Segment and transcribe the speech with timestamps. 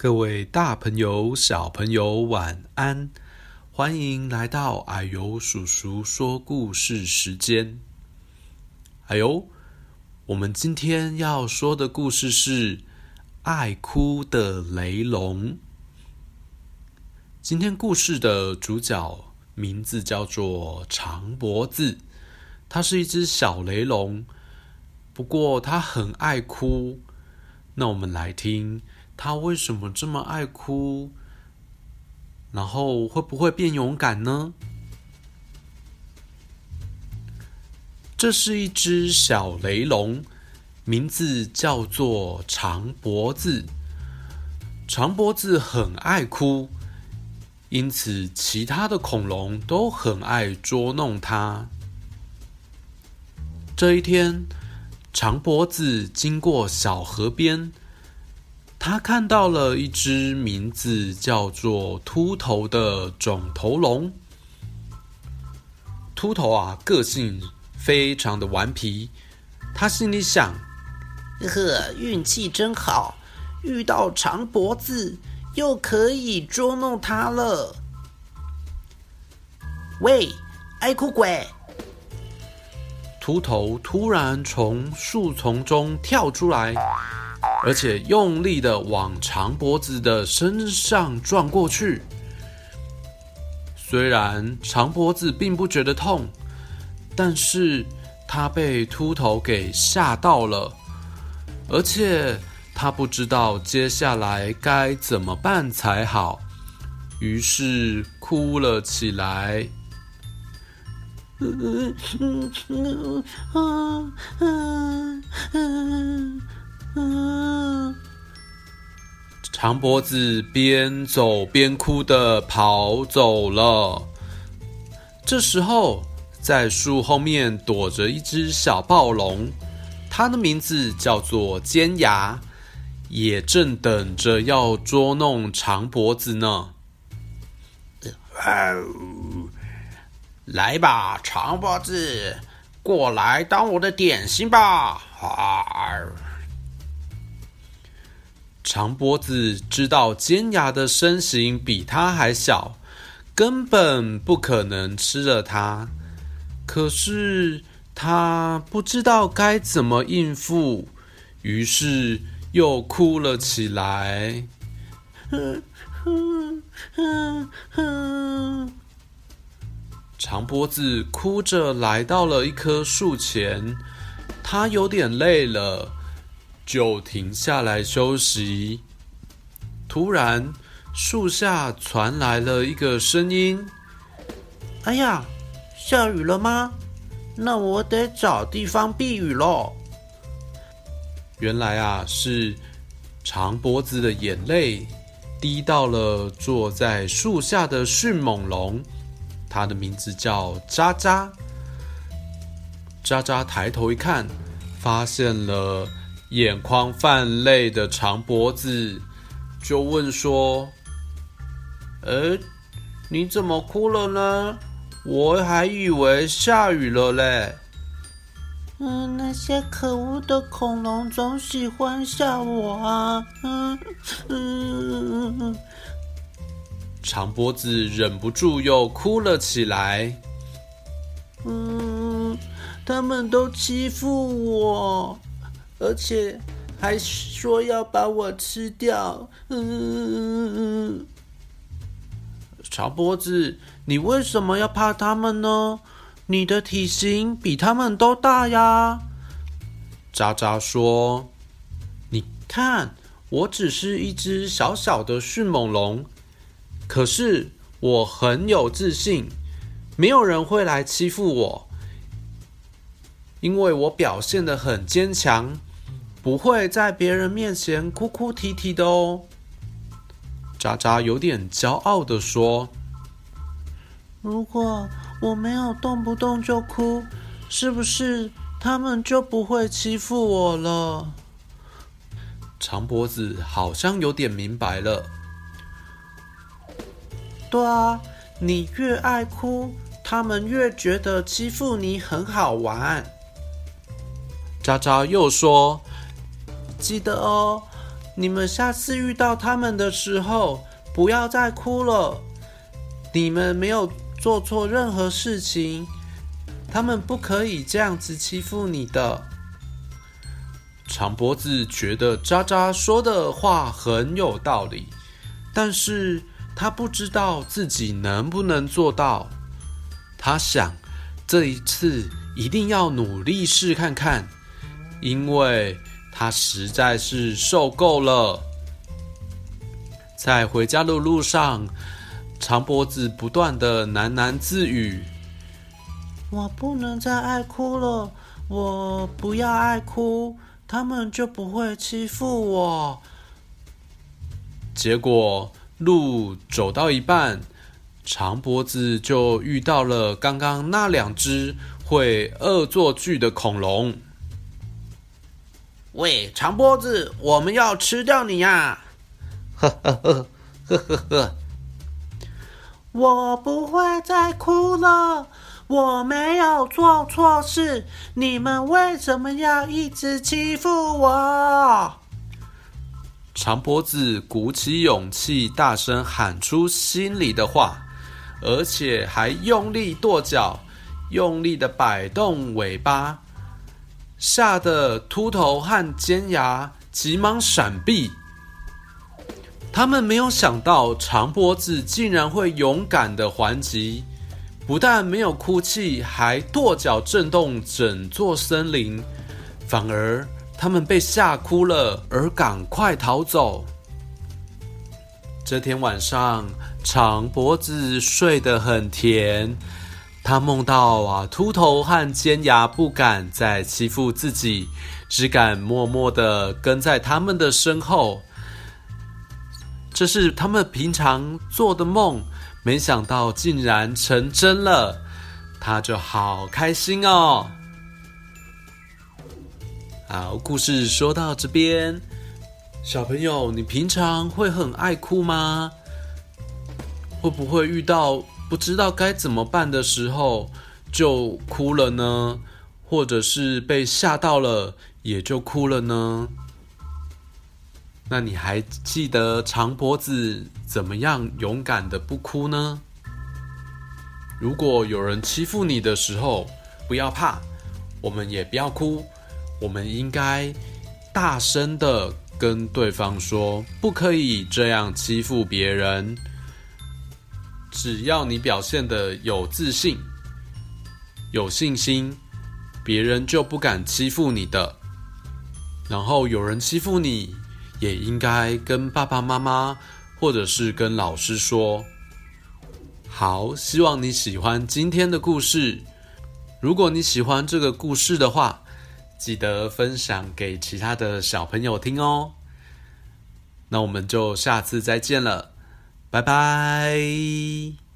[0.00, 3.10] 各位大朋友、小朋友，晚安！
[3.72, 7.80] 欢迎来到矮油叔叔说故事时间。
[9.08, 9.48] 啊呦，
[10.26, 12.78] 我们今天要说的故事是
[13.42, 15.58] 爱哭的雷龙。
[17.42, 19.24] 今天故事的主角
[19.56, 21.98] 名字叫做长脖子，
[22.68, 24.24] 它是一只小雷龙，
[25.12, 27.00] 不过它很爱哭。
[27.74, 28.80] 那我们来听。
[29.18, 31.10] 他为什么这么爱哭？
[32.52, 34.54] 然后会不会变勇敢呢？
[38.16, 40.22] 这是一只小雷龙，
[40.84, 43.64] 名字叫做长脖子。
[44.86, 46.70] 长脖子很爱哭，
[47.70, 51.66] 因此其他的恐龙都很爱捉弄它。
[53.76, 54.46] 这一天，
[55.12, 57.72] 长脖子经过小河边。
[58.78, 64.10] 他看到了一只名字叫做秃头的肿头龙。
[66.14, 67.40] 秃头啊，个性
[67.76, 69.10] 非常的顽皮。
[69.74, 70.54] 他心里想
[71.42, 73.16] ：“呵，运气真好，
[73.62, 75.18] 遇到长脖子，
[75.54, 77.74] 又可以捉弄他了。”
[80.00, 80.28] 喂，
[80.80, 81.46] 爱哭鬼！
[83.20, 86.74] 秃头突然从树丛中跳出来。
[87.64, 92.00] 而且用力的往长脖子的身上撞过去。
[93.76, 96.28] 虽然长脖子并不觉得痛，
[97.16, 97.84] 但是
[98.26, 100.72] 他被秃头给吓到了，
[101.68, 102.38] 而且
[102.74, 106.38] 他不知道接下来该怎么办才好，
[107.18, 109.66] 于是哭了起来。
[111.40, 115.22] 嗯嗯嗯嗯嗯
[115.52, 116.42] 嗯
[119.52, 124.06] 长脖子边走边哭的跑走了。
[125.26, 126.04] 这时候，
[126.40, 129.50] 在树后面躲着一只小暴龙，
[130.08, 132.40] 它的名字叫做尖牙，
[133.08, 136.70] 也正等着要捉弄长脖子呢。
[140.44, 142.38] 来吧，长脖子，
[142.82, 145.02] 过来当我的点心吧！
[148.70, 152.76] 长脖子知道尖牙的身形比他还小，
[153.34, 155.88] 根本不可能吃了它。
[156.66, 157.64] 可是
[157.94, 160.86] 他不知道该怎么应付，
[161.40, 162.20] 于是
[162.52, 164.44] 又哭了起来。
[170.18, 173.74] 长脖子哭着来到了一棵树前，
[174.42, 175.92] 他有点累了。
[176.68, 178.82] 就停下来休息。
[179.88, 180.52] 突然，
[180.92, 183.66] 树下传来了一个声音
[184.84, 185.24] ：“哎呀，
[185.78, 186.70] 下雨了吗？
[187.34, 189.72] 那我得找地方避雨喽。”
[191.40, 192.54] 原来啊，是
[193.24, 194.86] 长脖子的眼泪
[195.40, 198.82] 滴到了坐在树下的迅猛龙，
[199.48, 201.32] 它的名字叫渣渣。
[203.02, 204.26] 渣渣抬头一看，
[204.78, 205.88] 发现了。
[206.30, 209.00] 眼眶泛泪的长脖子
[209.62, 210.68] 就问说
[212.04, 212.38] ：“哎，
[213.08, 214.58] 你怎么哭了呢？
[215.04, 217.54] 我还以为下雨了嘞。”
[218.80, 223.26] 嗯，那些可恶的恐龙总喜欢吓我啊！
[223.42, 223.78] 嗯
[224.28, 225.56] 嗯嗯。
[227.02, 230.14] 长脖子忍不住又哭了起来。
[231.44, 232.36] 嗯，
[232.84, 235.18] 他们都欺负我。
[235.78, 236.40] 而且
[236.80, 239.28] 还说要把我吃掉。
[239.48, 241.06] 嗯，
[242.62, 245.80] 长脖子，你为什么要怕他们呢？
[246.26, 249.00] 你的体型比他们都大呀。
[250.12, 251.30] 渣渣说
[252.10, 252.94] ：“你看，
[253.30, 256.04] 我只是一只小小的迅猛龙，
[256.86, 259.28] 可是我很有自信，
[259.96, 261.68] 没有人会来欺负我，
[263.40, 265.58] 因为我表现得很坚强。”
[266.28, 269.22] 不会在别人面前哭哭啼啼的哦。
[270.58, 272.68] 渣渣有点骄傲的说
[274.20, 274.86] ：“如果
[275.22, 277.02] 我没有动不动就哭，
[277.48, 278.30] 是不是
[278.60, 281.14] 他们就不会欺负我了？”
[282.60, 285.06] 长脖子好像有点明白了。
[287.50, 287.98] 对啊，
[288.38, 293.02] 你越爱哭，他们越觉得欺负你很好玩。
[294.62, 295.80] 渣渣又说。
[296.78, 297.62] 记得哦，
[298.14, 300.64] 你们下次遇到他们的时候，
[300.94, 302.20] 不要再哭了。
[303.12, 303.90] 你们没有
[304.20, 305.86] 做错任何事情，
[306.70, 309.22] 他们不可以这样子欺负你的。
[310.86, 314.88] 长脖子觉得渣渣说的话很有道理，
[315.52, 316.22] 但是
[316.56, 319.28] 他不知道自己能不能做到。
[320.16, 320.74] 他想，
[321.26, 324.26] 这一次一定要努力试看看，
[325.00, 325.78] 因为
[326.18, 328.42] 他实在是受够了。
[330.16, 331.64] 在回家的路上，
[332.40, 335.04] 长脖子不断的喃喃自语
[336.32, 338.10] ：“我不能再爱哭了，
[338.48, 340.36] 我不要爱哭。”
[340.66, 343.00] 他们就不会欺负我。
[344.74, 347.40] 结果路走到一半，
[348.04, 351.54] 长脖子就遇到了刚刚那两只
[351.84, 353.94] 会恶作剧的恐龙。
[355.98, 358.78] 喂，长脖子，我们要吃掉你呀！
[359.56, 360.28] 呵呵呵
[360.68, 361.34] 呵呵呵。
[362.92, 365.26] 我不会再哭了。
[365.66, 367.84] 我没有做错事，
[368.14, 371.92] 你们为什么要一直欺负我？
[373.34, 377.76] 长脖子鼓起勇气，大声喊出心里的话，
[378.40, 380.60] 而且还用力跺脚，
[381.10, 383.18] 用力的摆动尾巴，
[384.18, 388.10] 吓得秃头和尖牙急忙闪避。
[389.72, 394.02] 他们没有想到，长脖子竟然会勇敢的还击。
[394.66, 399.02] 不但没有哭泣，还跺脚震动整座森林，
[399.66, 400.26] 反而
[400.58, 403.64] 他们被吓哭了，而赶快逃走。
[405.42, 406.44] 这天晚上，
[406.84, 409.56] 长脖子睡得很甜，
[410.28, 414.68] 他梦到啊，秃头和尖牙不敢再欺负自己，
[415.08, 418.20] 只敢默默的跟在他们的身后。
[419.90, 422.22] 这是他们平常做的梦。
[422.62, 425.00] 没想到竟然成真了，
[425.58, 427.46] 他就好开心哦。
[430.10, 431.98] 好，故事说到这边，
[432.84, 435.70] 小朋友，你平常会很爱哭吗？
[437.22, 440.50] 会不会遇到不知道该怎么办的时候
[440.90, 442.40] 就哭了呢？
[442.84, 446.28] 或者是被吓到了也就哭了呢？
[448.08, 452.80] 那你还记得长脖子怎么样勇敢的不哭呢？
[454.40, 456.46] 如果有人欺负你的时候，
[456.88, 457.38] 不要怕，
[458.00, 459.04] 我们也不要哭，
[459.60, 460.50] 我们应该
[461.12, 466.16] 大声的跟对方说，不可以这样欺负别人。
[467.80, 469.96] 只要你表现的有自信、
[471.30, 472.12] 有信心，
[472.84, 474.74] 别人就不敢欺负你的。
[475.88, 477.36] 然后有人欺负你，
[477.78, 479.78] 也应该跟爸爸妈妈，
[480.18, 481.84] 或者是跟老师说。
[483.08, 485.80] 好，希望你喜欢今天的故事。
[486.60, 488.64] 如果你喜欢这个故事的话，
[489.20, 492.32] 记得分享给其他的小朋友听哦。
[493.68, 495.52] 那我们就下次再见了，
[496.10, 497.87] 拜拜。